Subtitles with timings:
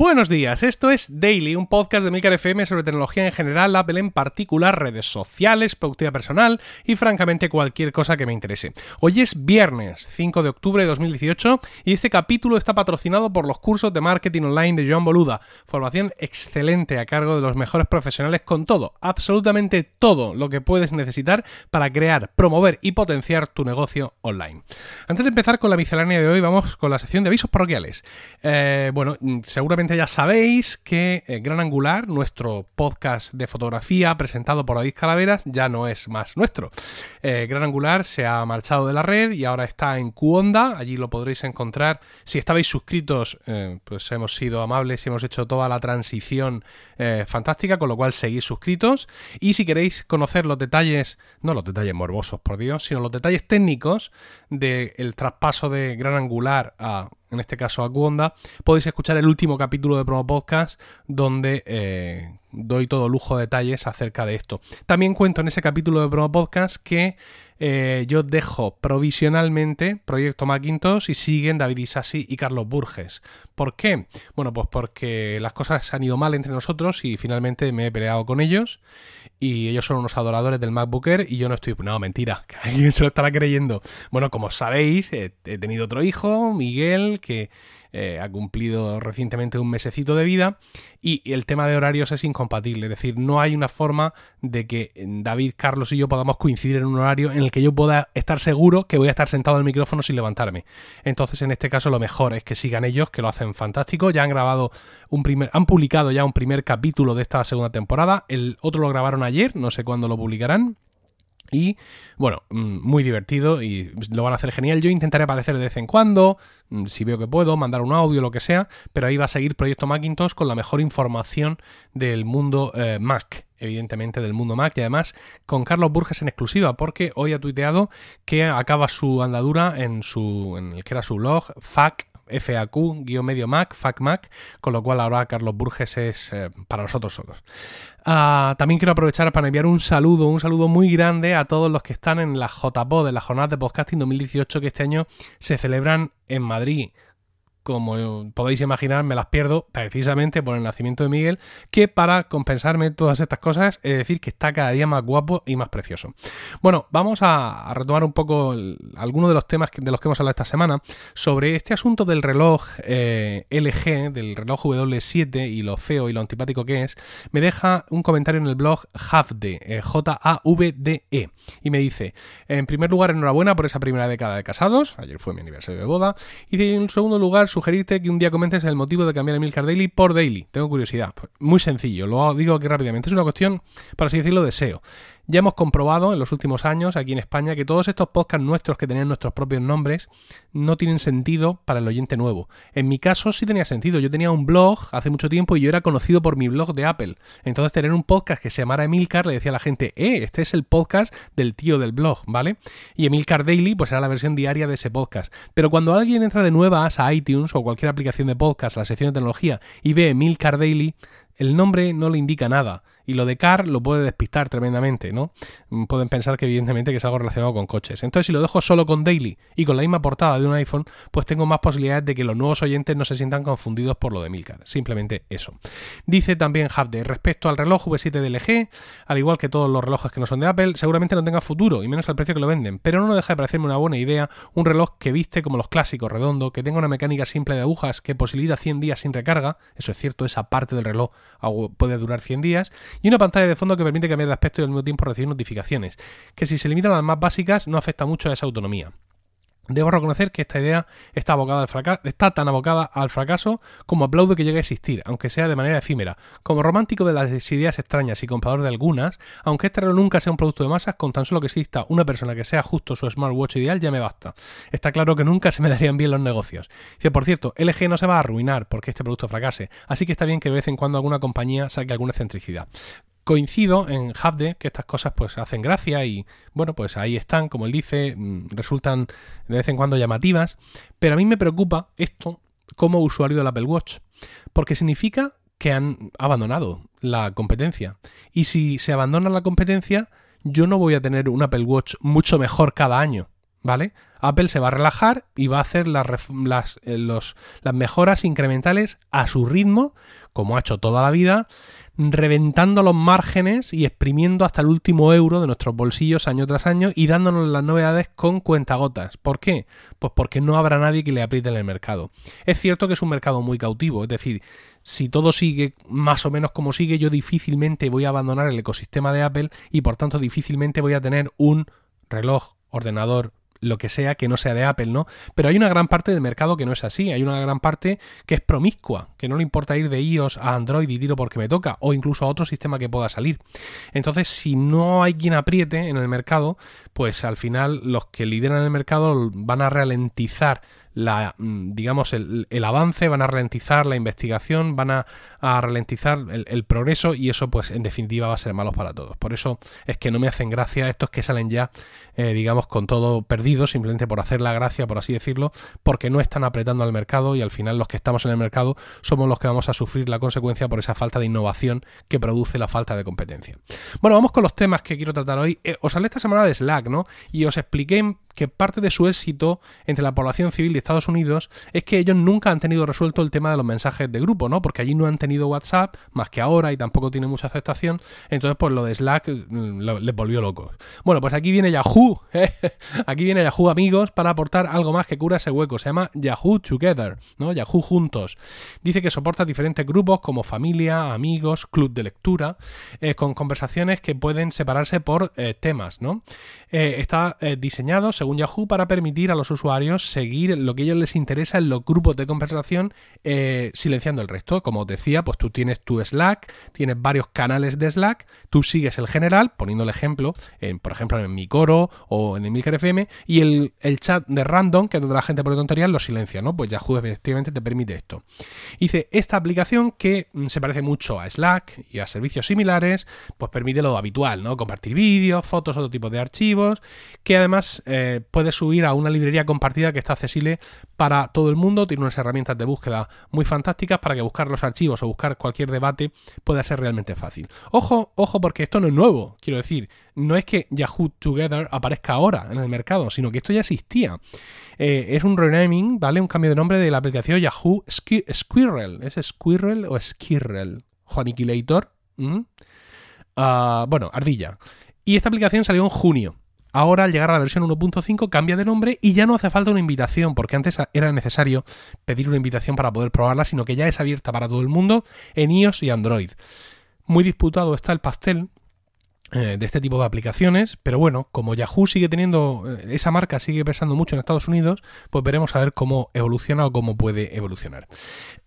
[0.00, 4.00] Buenos días, esto es Daily, un podcast de Milcar FM sobre tecnología en general, Apple
[4.00, 8.72] en particular, redes sociales, productividad personal y francamente cualquier cosa que me interese.
[9.00, 13.58] Hoy es viernes 5 de octubre de 2018 y este capítulo está patrocinado por los
[13.58, 18.40] cursos de marketing online de Joan Boluda, formación excelente a cargo de los mejores profesionales
[18.40, 24.14] con todo, absolutamente todo lo que puedes necesitar para crear, promover y potenciar tu negocio
[24.22, 24.62] online.
[25.08, 28.02] Antes de empezar con la miscelánea de hoy, vamos con la sección de avisos parroquiales.
[28.42, 34.76] Eh, bueno, seguramente ya sabéis que eh, Gran Angular, nuestro podcast de fotografía presentado por
[34.76, 36.70] David Calaveras, ya no es más nuestro.
[37.22, 40.96] Eh, Gran Angular se ha marchado de la red y ahora está en Qonda, allí
[40.96, 42.00] lo podréis encontrar.
[42.24, 46.64] Si estabais suscritos, eh, pues hemos sido amables y hemos hecho toda la transición
[47.26, 49.08] fantástica, con lo cual seguís suscritos.
[49.40, 53.48] Y si queréis conocer los detalles, no los detalles morbosos, por Dios, sino los detalles
[53.48, 54.12] técnicos
[54.50, 59.96] del traspaso de Gran Angular a en este caso a podéis escuchar el último capítulo
[59.96, 64.60] de Promo Podcast donde eh, doy todo lujo de detalles acerca de esto.
[64.86, 67.16] También cuento en ese capítulo de Promo Podcast que
[67.62, 73.22] eh, yo dejo provisionalmente Proyecto Macintosh y siguen David Isasi y Carlos Burges.
[73.54, 74.06] ¿Por qué?
[74.34, 78.24] Bueno, pues porque las cosas han ido mal entre nosotros y finalmente me he peleado
[78.24, 78.80] con ellos
[79.38, 81.74] y ellos son unos adoradores del MacBook Air y yo no estoy...
[81.78, 83.82] No, mentira, que alguien se lo estará creyendo.
[84.10, 87.50] Bueno, como sabéis, he tenido otro hijo, Miguel, que
[87.92, 90.58] eh, ha cumplido recientemente un mesecito de vida
[91.00, 94.92] y el tema de horarios es incompatible, es decir, no hay una forma de que
[94.96, 98.38] David, Carlos y yo podamos coincidir en un horario en el que yo pueda estar
[98.38, 100.64] seguro que voy a estar sentado al micrófono sin levantarme.
[101.04, 104.10] Entonces, en este caso, lo mejor es que sigan ellos, que lo hacen fantástico.
[104.10, 104.70] Ya han grabado
[105.08, 108.24] un primer, han publicado ya un primer capítulo de esta segunda temporada.
[108.28, 110.76] El otro lo grabaron ayer, no sé cuándo lo publicarán.
[111.50, 111.76] Y
[112.16, 114.80] bueno, mm, muy divertido y lo van a hacer genial.
[114.80, 118.20] Yo intentaré aparecer de vez en cuando, mm, si veo que puedo, mandar un audio,
[118.20, 121.58] lo que sea, pero ahí va a seguir Proyecto Macintosh con la mejor información
[121.94, 125.14] del mundo eh, Mac evidentemente del mundo Mac y además
[125.44, 127.90] con Carlos Burges en exclusiva porque hoy ha tuiteado
[128.24, 131.44] que acaba su andadura en su en el que era su blog
[132.30, 134.00] FAQ FAQ-medio Mac, FAQ
[134.60, 137.42] con lo cual ahora Carlos Burges es eh, para nosotros solos.
[138.04, 141.82] Ah, también quiero aprovechar para enviar un saludo, un saludo muy grande a todos los
[141.82, 145.06] que están en la JPod, en la jornada de podcasting 2018 que este año
[145.38, 146.90] se celebran en Madrid
[147.72, 151.38] como podéis imaginar, me las pierdo precisamente por el nacimiento de Miguel,
[151.70, 155.56] que para compensarme todas estas cosas, es decir, que está cada día más guapo y
[155.56, 156.14] más precioso.
[156.62, 158.54] Bueno, vamos a, retomar un poco
[158.96, 160.82] algunos de los temas de los que hemos hablado esta semana
[161.14, 166.20] sobre este asunto del reloj eh, LG, del reloj W7 y lo feo y lo
[166.20, 166.96] antipático que es.
[167.32, 171.30] Me deja un comentario en el blog Javde, eh, J-A-V-D-E,
[171.62, 172.14] y me dice,
[172.48, 175.86] en primer lugar, enhorabuena por esa primera década de casados, ayer fue mi aniversario de
[175.86, 176.16] boda,
[176.50, 179.88] y en segundo lugar, sugerirte que un día comentes el motivo de cambiar Emilcar Daily
[179.88, 180.46] por Daily.
[180.50, 181.12] Tengo curiosidad.
[181.14, 183.10] Pues, muy sencillo, lo digo aquí rápidamente.
[183.10, 183.60] Es una cuestión,
[183.96, 184.80] para así decirlo, deseo.
[185.30, 188.76] Ya hemos comprobado en los últimos años aquí en España que todos estos podcasts nuestros
[188.76, 190.08] que tenían nuestros propios nombres
[190.52, 192.48] no tienen sentido para el oyente nuevo.
[192.72, 194.00] En mi caso sí tenía sentido.
[194.00, 196.84] Yo tenía un blog hace mucho tiempo y yo era conocido por mi blog de
[196.84, 197.14] Apple.
[197.44, 200.42] Entonces tener un podcast que se llamara Emilcar le decía a la gente, eh, este
[200.42, 202.56] es el podcast del tío del blog, ¿vale?
[202.96, 205.32] Y Emilcar Daily pues era la versión diaria de ese podcast.
[205.54, 208.84] Pero cuando alguien entra de nuevas a iTunes o cualquier aplicación de podcast, a la
[208.84, 210.96] sección de tecnología y ve Emilcar Daily,
[211.40, 212.82] el nombre no le indica nada.
[213.10, 215.32] Y lo de car lo puede despistar tremendamente, ¿no?
[215.70, 218.04] Mm, pueden pensar que evidentemente que es algo relacionado con coches.
[218.04, 220.84] Entonces, si lo dejo solo con Daily y con la misma portada de un iPhone,
[221.10, 224.22] pues tengo más posibilidades de que los nuevos oyentes no se sientan confundidos por lo
[224.22, 224.60] de Milcar.
[224.64, 225.58] Simplemente eso.
[226.06, 228.68] Dice también Hubde, respecto al reloj V7 de LG,
[229.06, 231.82] al igual que todos los relojes que no son de Apple, seguramente no tenga futuro,
[231.82, 232.78] y menos al precio que lo venden.
[232.78, 236.12] Pero no deja de parecerme una buena idea un reloj que viste como los clásicos,
[236.12, 239.90] redondo, que tenga una mecánica simple de agujas que posibilita 100 días sin recarga, eso
[239.90, 241.10] es cierto, esa parte del reloj
[241.76, 244.64] puede durar 100 días, y una pantalla de fondo que permite cambiar de aspecto y
[244.64, 245.98] al mismo tiempo recibir notificaciones,
[246.34, 248.92] que si se limitan a las más básicas no afecta mucho a esa autonomía.
[249.68, 254.34] Debo reconocer que esta idea está, abocada al está tan abocada al fracaso como aplaudo
[254.34, 256.16] que llegue a existir, aunque sea de manera efímera.
[256.42, 260.32] Como romántico de las ideas extrañas y comprador de algunas, aunque este reloj nunca sea
[260.32, 263.08] un producto de masas, con tan solo que exista una persona que sea justo su
[263.08, 264.34] smartwatch ideal ya me basta.
[264.72, 266.68] Está claro que nunca se me darían bien los negocios.
[266.96, 270.12] Dice, por cierto, LG no se va a arruinar porque este producto fracase, así que
[270.12, 272.68] está bien que de vez en cuando alguna compañía saque alguna excentricidad
[273.30, 277.64] coincido en Hubde que estas cosas pues hacen gracia y bueno pues ahí están como
[277.64, 279.06] él dice mm, resultan
[279.46, 280.58] de vez en cuando llamativas.
[280.98, 282.40] Pero a mí me preocupa esto
[282.74, 283.98] como usuario del Apple Watch
[284.52, 287.98] porque significa que han abandonado la competencia.
[288.32, 290.08] Y si se abandona la competencia
[290.42, 293.28] yo no voy a tener un Apple Watch mucho mejor cada año
[293.62, 293.92] ¿vale?
[294.20, 298.98] Apple se va a relajar y va a hacer las, las, eh, las mejoras incrementales
[299.10, 299.94] a su ritmo,
[300.32, 301.48] como ha hecho toda la vida,
[301.96, 306.90] reventando los márgenes y exprimiendo hasta el último euro de nuestros bolsillos año tras año
[306.94, 309.16] y dándonos las novedades con cuentagotas.
[309.16, 309.66] ¿Por qué?
[309.98, 312.10] Pues porque no habrá nadie que le apriete en el mercado.
[312.46, 314.42] Es cierto que es un mercado muy cautivo, es decir,
[314.82, 319.12] si todo sigue más o menos como sigue, yo difícilmente voy a abandonar el ecosistema
[319.12, 321.66] de Apple y por tanto difícilmente voy a tener un
[322.08, 325.06] reloj, ordenador, lo que sea que no sea de Apple, ¿no?
[325.34, 327.98] Pero hay una gran parte del mercado que no es así, hay una gran parte
[328.26, 331.38] que es promiscua, que no le importa ir de iOS a Android y tiro porque
[331.38, 333.38] me toca, o incluso a otro sistema que pueda salir.
[333.92, 336.58] Entonces, si no hay quien apriete en el mercado,
[336.92, 340.62] pues al final los que lideran el mercado van a ralentizar
[340.94, 345.06] la, mm, digamos, el, avance, van a ralentizar la investigación, van a,
[345.40, 349.16] ralentizar el, progreso y eso, pues, en definitiva va a ser malo para todos.
[349.16, 351.70] Por eso es que no me hacen gracia estos que salen ya,
[352.16, 355.52] eh, digamos, con todo perdido, simplemente por hacer la gracia, por así decirlo,
[355.82, 358.76] porque no están apretando al mercado y al final los que estamos en el mercado
[359.02, 362.58] somos los que vamos a sufrir la consecuencia por esa falta de innovación que produce
[362.58, 363.58] la falta de competencia.
[364.00, 365.58] Bueno, vamos con los temas que quiero tratar hoy.
[365.64, 367.06] Eh, os hablé esta semana de Slack, ¿no?
[367.32, 371.50] Y os expliqué que parte de su éxito entre la población civil de Estados Unidos
[371.72, 374.60] es que ellos nunca han tenido resuelto el tema de los mensajes de grupo, ¿no?
[374.62, 378.00] Porque allí no han tenido WhatsApp, más que ahora, y tampoco tiene mucha aceptación.
[378.28, 380.76] Entonces, pues lo de Slack mm, les volvió locos.
[381.04, 382.20] Bueno, pues aquí viene Yahoo.
[382.32, 382.52] ¿eh?
[383.06, 385.78] aquí viene Yahoo, amigos, para aportar algo más que cura ese hueco.
[385.78, 387.52] Se llama Yahoo Together, ¿no?
[387.52, 388.38] Yahoo Juntos.
[388.82, 392.56] Dice que soporta diferentes grupos como familia, amigos, club de lectura,
[393.00, 396.22] eh, con conversaciones que pueden separarse por eh, temas, ¿no?
[396.70, 401.16] está diseñado según Yahoo, para permitir a los usuarios seguir lo que a ellos les
[401.16, 402.94] interesa en los grupos de conversación,
[403.24, 404.62] eh, silenciando el resto.
[404.62, 408.98] Como os decía, pues tú tienes tu Slack, tienes varios canales de Slack, tú sigues
[408.98, 412.74] el general, poniendo el ejemplo, en, por ejemplo, en mi coro o en el Milker
[412.74, 416.40] FM, y el, chat de random, que es donde la gente por tonterías, lo silencia,
[416.40, 416.56] ¿no?
[416.56, 418.22] Pues Yahoo efectivamente te permite esto.
[418.78, 423.50] Dice, esta aplicación que mm, se parece mucho a Slack y a servicios similares, pues
[423.50, 424.56] permite lo habitual, ¿no?
[424.56, 426.80] Compartir vídeos, fotos, otro tipo de archivos,
[427.24, 430.59] que además eh, puedes subir a una librería compartida que está accesible
[430.96, 431.86] para todo el mundo.
[431.86, 435.70] Tiene unas herramientas de búsqueda muy fantásticas para que buscar los archivos o buscar cualquier
[435.70, 436.12] debate
[436.44, 437.48] pueda ser realmente fácil.
[437.72, 439.36] Ojo, ojo, porque esto no es nuevo.
[439.40, 443.52] Quiero decir, no es que Yahoo Together aparezca ahora en el mercado, sino que esto
[443.52, 444.20] ya existía.
[444.78, 446.20] Eh, es un renaming, ¿vale?
[446.20, 449.00] Un cambio de nombre de la aplicación Yahoo Squirrel.
[449.02, 450.84] ¿Es Squirrel o Skirrel?
[451.04, 451.92] Juaniquilator.
[453.36, 454.58] Ah, bueno, ardilla.
[455.04, 456.36] Y esta aplicación salió en junio.
[456.72, 459.70] Ahora, al llegar a la versión 1.5, cambia de nombre y ya no hace falta
[459.70, 461.64] una invitación, porque antes era necesario
[462.04, 465.04] pedir una invitación para poder probarla, sino que ya es abierta para todo el mundo
[465.34, 466.30] en iOS y Android.
[467.06, 468.48] Muy disputado está el pastel
[469.32, 473.38] eh, de este tipo de aplicaciones, pero bueno, como Yahoo sigue teniendo, eh, esa marca
[473.38, 477.36] sigue pesando mucho en Estados Unidos, pues veremos a ver cómo evoluciona o cómo puede
[477.36, 477.86] evolucionar.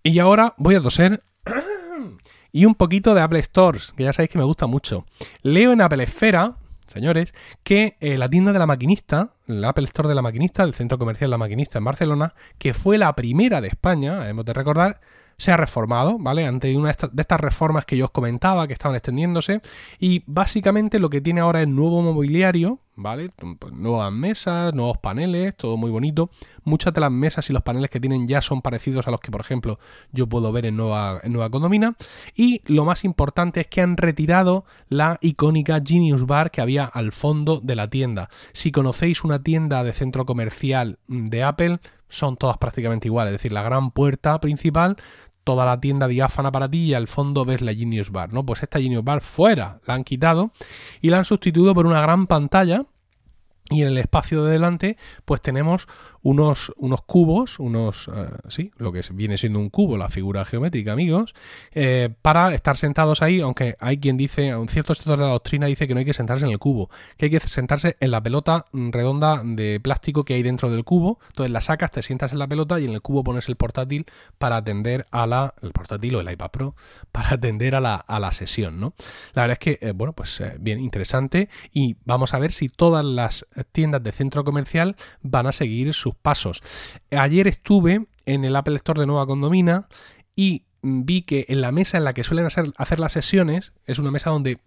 [0.03, 1.23] Y ahora voy a toser
[2.51, 5.05] y un poquito de Apple Stores, que ya sabéis que me gusta mucho.
[5.41, 6.57] Leo en Apple Esfera,
[6.93, 10.73] señores, que eh, la tienda de la maquinista, el Apple Store de la maquinista, el
[10.73, 15.01] centro comercial La Maquinista en Barcelona, que fue la primera de España, hemos de recordar,
[15.37, 16.45] se ha reformado, ¿vale?
[16.45, 19.61] Ante una de estas reformas que yo os comentaba, que estaban extendiéndose,
[19.99, 23.29] y básicamente lo que tiene ahora es nuevo mobiliario, ¿vale?
[23.59, 26.29] Pues nuevas mesas, nuevos paneles, todo muy bonito.
[26.63, 29.31] Muchas de las mesas y los paneles que tienen ya son parecidos a los que,
[29.31, 29.79] por ejemplo,
[30.11, 31.95] yo puedo ver en Nueva, en Nueva Condomina.
[32.35, 37.11] Y lo más importante es que han retirado la icónica Genius Bar que había al
[37.11, 38.29] fondo de la tienda.
[38.53, 43.31] Si conocéis una tienda de centro comercial de Apple, son todas prácticamente iguales.
[43.31, 44.97] Es decir, la gran puerta principal
[45.43, 48.45] toda la tienda diáfana para ti y al fondo ves la Genius Bar, ¿no?
[48.45, 50.51] Pues esta Genius Bar fuera la han quitado
[51.01, 52.85] y la han sustituido por una gran pantalla
[53.69, 55.87] y en el espacio de delante pues tenemos
[56.23, 58.11] unos, unos cubos, unos, eh,
[58.47, 61.35] sí, lo que viene siendo un cubo, la figura geométrica, amigos,
[61.73, 65.67] eh, para estar sentados ahí, aunque hay quien dice, un cierto sector de la doctrina
[65.67, 68.23] dice que no hay que sentarse en el cubo, que hay que sentarse en la
[68.23, 72.39] pelota redonda de plástico que hay dentro del cubo, entonces la sacas, te sientas en
[72.39, 74.05] la pelota y en el cubo pones el portátil
[74.37, 76.75] para atender a la, el portátil o el iPad Pro,
[77.11, 78.93] para atender a la, a la sesión, ¿no?
[79.33, 83.03] La verdad es que, eh, bueno, pues bien interesante y vamos a ver si todas
[83.03, 86.61] las tiendas de centro comercial van a seguir su pasos.
[87.11, 89.87] Ayer estuve en el Apple Store de Nueva Condomina
[90.35, 93.99] y vi que en la mesa en la que suelen hacer, hacer las sesiones, es
[93.99, 94.59] una mesa donde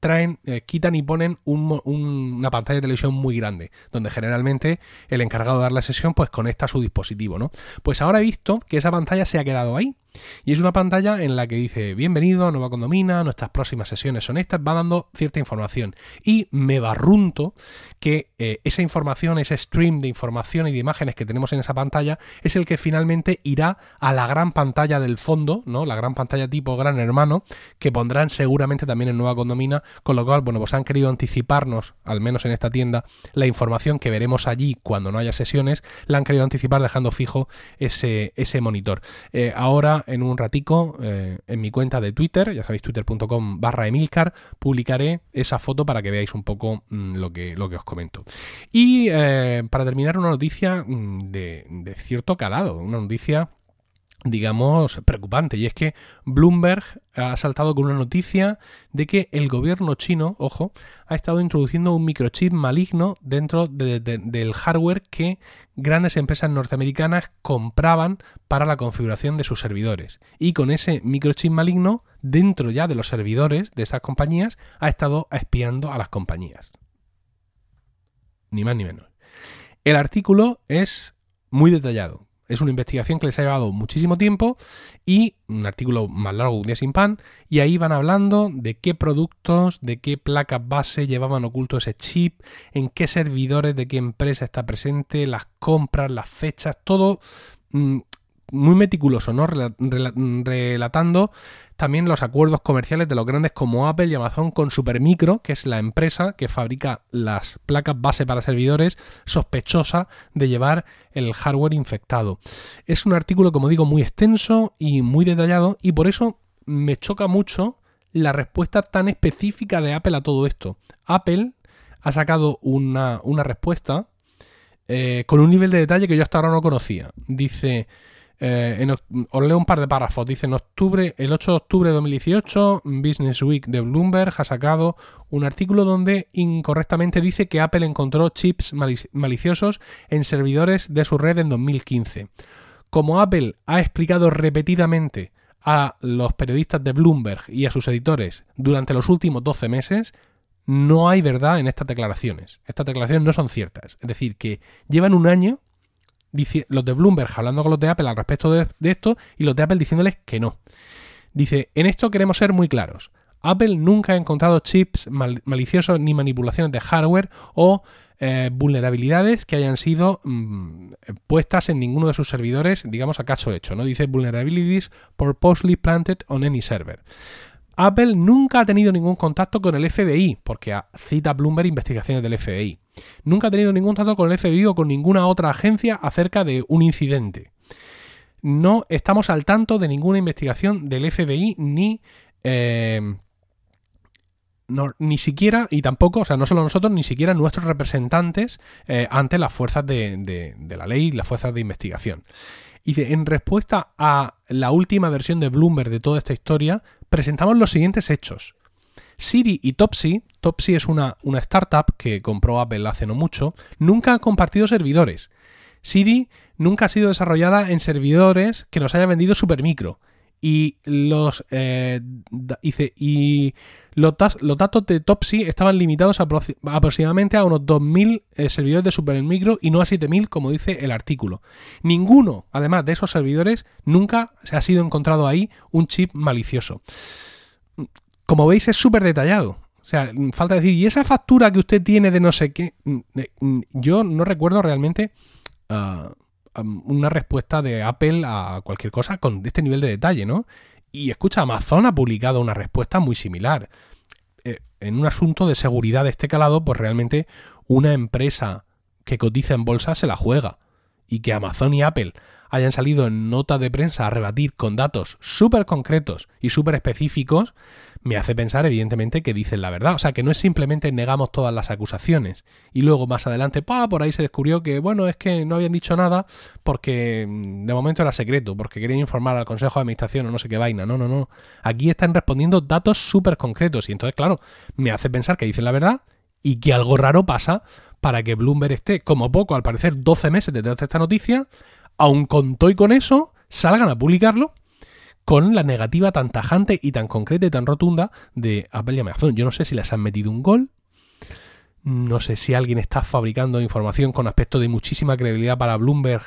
[0.00, 5.58] traen, eh, quitan y ponen una pantalla de televisión muy grande, donde generalmente el encargado
[5.58, 7.50] de dar la sesión pues conecta su dispositivo, ¿no?
[7.82, 9.96] Pues ahora he visto que esa pantalla se ha quedado ahí
[10.44, 14.24] Y es una pantalla en la que dice, bienvenido a Nueva Condomina, nuestras próximas sesiones
[14.24, 15.94] son estas, va dando cierta información.
[16.22, 17.54] Y me barrunto
[18.00, 21.74] que eh, esa información, ese stream de información y de imágenes que tenemos en esa
[21.74, 25.86] pantalla, es el que finalmente irá a la gran pantalla del fondo, ¿no?
[25.86, 27.44] La gran pantalla tipo gran hermano,
[27.78, 31.94] que pondrán seguramente también en Nueva Condomina, con lo cual, bueno, pues han querido anticiparnos,
[32.04, 36.18] al menos en esta tienda, la información que veremos allí cuando no haya sesiones, la
[36.18, 37.48] han querido anticipar dejando fijo
[37.78, 39.00] ese, ese monitor.
[39.32, 43.86] Eh, ahora, en un ratico, eh, en mi cuenta de Twitter, ya sabéis, twitter.com barra
[43.86, 47.84] Emilcar, publicaré esa foto para que veáis un poco mm, lo, que, lo que os
[47.84, 48.24] comento.
[48.72, 53.50] Y eh, para terminar, una noticia mm, de, de cierto calado, una noticia
[54.24, 55.56] digamos, preocupante.
[55.56, 55.94] Y es que
[56.24, 56.82] Bloomberg
[57.14, 58.58] ha saltado con una noticia
[58.92, 60.72] de que el gobierno chino, ojo,
[61.06, 65.38] ha estado introduciendo un microchip maligno dentro del hardware que
[65.76, 70.20] grandes empresas norteamericanas compraban para la configuración de sus servidores.
[70.38, 75.28] Y con ese microchip maligno, dentro ya de los servidores de esas compañías, ha estado
[75.30, 76.72] espiando a las compañías.
[78.50, 79.06] Ni más ni menos.
[79.84, 81.14] El artículo es
[81.50, 84.56] muy detallado es una investigación que les ha llevado muchísimo tiempo
[85.04, 88.94] y un artículo más largo, un día sin pan, y ahí van hablando de qué
[88.94, 94.46] productos, de qué placas base llevaban oculto ese chip, en qué servidores, de qué empresa
[94.46, 97.20] está presente, las compras, las fechas, todo
[97.70, 97.98] mm,
[98.50, 99.46] muy meticuloso, ¿no?
[99.46, 101.30] Relatando
[101.78, 105.64] también los acuerdos comerciales de los grandes como Apple y Amazon con Supermicro, que es
[105.64, 112.40] la empresa que fabrica las placas base para servidores, sospechosa de llevar el hardware infectado.
[112.86, 117.28] Es un artículo, como digo, muy extenso y muy detallado, y por eso me choca
[117.28, 117.78] mucho
[118.12, 120.78] la respuesta tan específica de Apple a todo esto.
[121.04, 121.52] Apple
[122.00, 124.08] ha sacado una, respuesta
[124.88, 127.10] eh, con un nivel de detalle que yo hasta ahora no conocía.
[127.28, 127.86] Dice.
[128.40, 128.86] Eh,
[129.30, 130.24] os leo un par de párrafos.
[130.26, 134.96] Dice, en octubre, el 8 de octubre de 2018, Business Week de Bloomberg ha sacado
[135.30, 138.72] un artículo donde incorrectamente dice que Apple encontró chips
[139.12, 142.28] maliciosos en servidores de su red en 2015.
[142.90, 148.94] Como Apple ha explicado repetidamente a los periodistas de Bloomberg y a sus editores durante
[148.94, 150.14] los últimos 12 meses,
[150.64, 152.60] no hay verdad en estas declaraciones.
[152.66, 153.98] Estas declaraciones no son ciertas.
[154.00, 155.60] Es decir, que llevan un año
[156.68, 159.62] los de Bloomberg hablando con los de Apple al respecto de, esto y los de
[159.62, 160.58] Apple diciéndoles que no.
[161.32, 163.10] Dice, en esto queremos ser muy claros.
[163.40, 167.82] Apple nunca ha encontrado chips maliciosos ni manipulaciones de hardware o
[168.20, 170.92] eh, vulnerabilidades que hayan sido mm,
[171.28, 173.84] puestas en ninguno de sus servidores, digamos a caso hecho, ¿no?
[173.84, 177.00] Dice vulnerabilities purposely planted on any server.
[177.80, 182.80] Apple nunca ha tenido ningún contacto con el FBI, porque cita Bloomberg investigaciones del FBI.
[183.22, 186.64] Nunca ha tenido ningún contacto con el FBI o con ninguna otra agencia acerca de
[186.66, 187.52] un incidente.
[188.42, 192.00] No estamos al tanto de ninguna investigación del FBI ni...
[192.42, 193.00] Eh,
[194.98, 199.38] ni siquiera, y tampoco, o sea, no solo nosotros, ni siquiera nuestros representantes eh, ante
[199.38, 202.24] las fuerzas de, de, la ley, las fuerzas de investigación.
[202.88, 207.70] Dice, en respuesta a la última versión de Bloomberg de toda esta historia, presentamos los
[207.70, 208.54] siguientes hechos.
[209.18, 214.14] Siri y Topsy, Topsy es una, una startup que compró Apple hace no mucho, nunca
[214.14, 215.30] han compartido servidores.
[215.82, 220.00] Siri nunca ha sido desarrollada en servidores que nos haya vendido Supermicro.
[220.40, 222.00] Y los, eh,
[222.96, 223.54] y
[223.94, 229.70] los, datos de Topsy estaban limitados aproximadamente a unos 2.000 eh, servidores de Supermicro y
[229.70, 231.42] no a 7.000 como dice el artículo.
[231.82, 236.82] Ninguno, además de esos servidores, nunca se ha sido encontrado ahí un chip malicioso.
[238.26, 239.58] Como veis es súper detallado.
[239.82, 242.74] O sea, falta decir, ¿y esa factura que usted tiene de no sé qué?
[242.84, 242.98] Mm,
[243.40, 245.12] mm, yo no recuerdo realmente...
[245.68, 246.12] Ah,
[246.62, 250.46] una respuesta de Apple a cualquier cosa con este nivel de detalle, ¿no?
[250.90, 253.68] Y escucha, Amazon ha publicado una respuesta muy similar.
[254.44, 257.26] Eh, en un asunto de seguridad de este calado, pues realmente
[257.66, 258.64] una empresa
[259.04, 260.58] que cotiza en bolsa se la juega.
[261.06, 262.12] Y que Amazon y Apple
[262.50, 267.54] hayan salido en nota de prensa a rebatir con datos súper concretos y súper específicos,
[268.02, 269.94] me hace pensar evidentemente que dicen la verdad.
[269.94, 273.88] O sea, que no es simplemente negamos todas las acusaciones y luego más adelante, pa,
[273.88, 276.26] por ahí se descubrió que, bueno, es que no habían dicho nada
[276.62, 280.38] porque mm, de momento era secreto, porque querían informar al Consejo de Administración o no
[280.38, 280.86] sé qué vaina.
[280.86, 281.28] No, no, no.
[281.62, 284.40] Aquí están respondiendo datos súper concretos y entonces, claro,
[284.76, 286.02] me hace pensar que dicen la verdad
[286.42, 287.62] y que algo raro pasa
[288.00, 291.48] para que Bloomberg esté, como poco, al parecer, 12 meses detrás de esta noticia,
[291.98, 294.54] aun con todo y con eso, salgan a publicarlo
[295.24, 299.36] con la negativa tan tajante y tan concreta y tan rotunda de Apple y Amazon.
[299.36, 300.70] Yo no sé si les han metido un gol,
[301.82, 306.22] no sé si alguien está fabricando información con aspecto de muchísima credibilidad para Bloomberg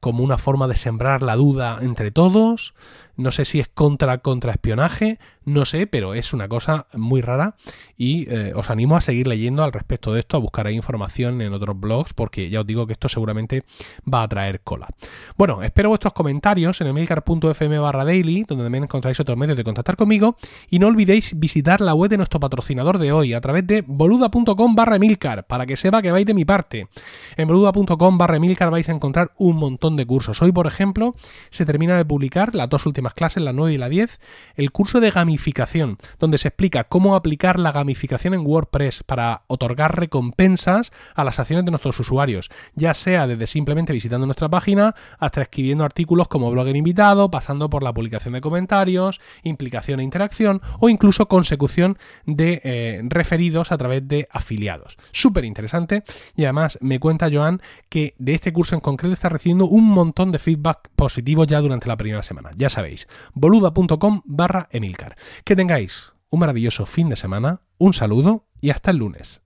[0.00, 2.74] como una forma de sembrar la duda entre todos.
[3.16, 7.56] No sé si es contra contraespionaje, no sé, pero es una cosa muy rara
[7.96, 11.52] y eh, os animo a seguir leyendo al respecto de esto, a buscar información en
[11.52, 13.64] otros blogs, porque ya os digo que esto seguramente
[14.12, 14.88] va a traer cola.
[15.36, 19.96] Bueno, espero vuestros comentarios en emilcar.fm barra daily, donde también encontráis otros medios de contactar
[19.96, 20.36] conmigo,
[20.70, 24.74] y no olvidéis visitar la web de nuestro patrocinador de hoy a través de boluda.com
[24.74, 26.88] barra emilcar, para que sepa que vais de mi parte.
[27.36, 30.40] En boluda.com barra emilcar vais a encontrar un montón de cursos.
[30.40, 31.12] Hoy, por ejemplo,
[31.50, 34.18] se termina de publicar las dos últimas clases, la 9 y la 10,
[34.54, 39.98] el curso de gamificación, donde se explica cómo aplicar la gamificación en WordPress para otorgar
[39.98, 45.42] recompensas a las acciones de nuestros usuarios, ya sea desde simplemente visitando nuestra página hasta
[45.42, 50.88] escribiendo artículos como blogger invitado, pasando por la publicación de comentarios, implicación e interacción o
[50.88, 54.96] incluso consecución de eh, referidos a través de afiliados.
[55.12, 56.04] Súper interesante
[56.36, 60.32] y además me cuenta Joan que de este curso en concreto está recibiendo un montón
[60.32, 62.50] de feedback positivo ya durante la primera semana.
[62.54, 62.93] Ya sabéis,
[63.34, 65.16] boluda.com barra Emilcar.
[65.44, 69.43] Que tengáis un maravilloso fin de semana, un saludo y hasta el lunes.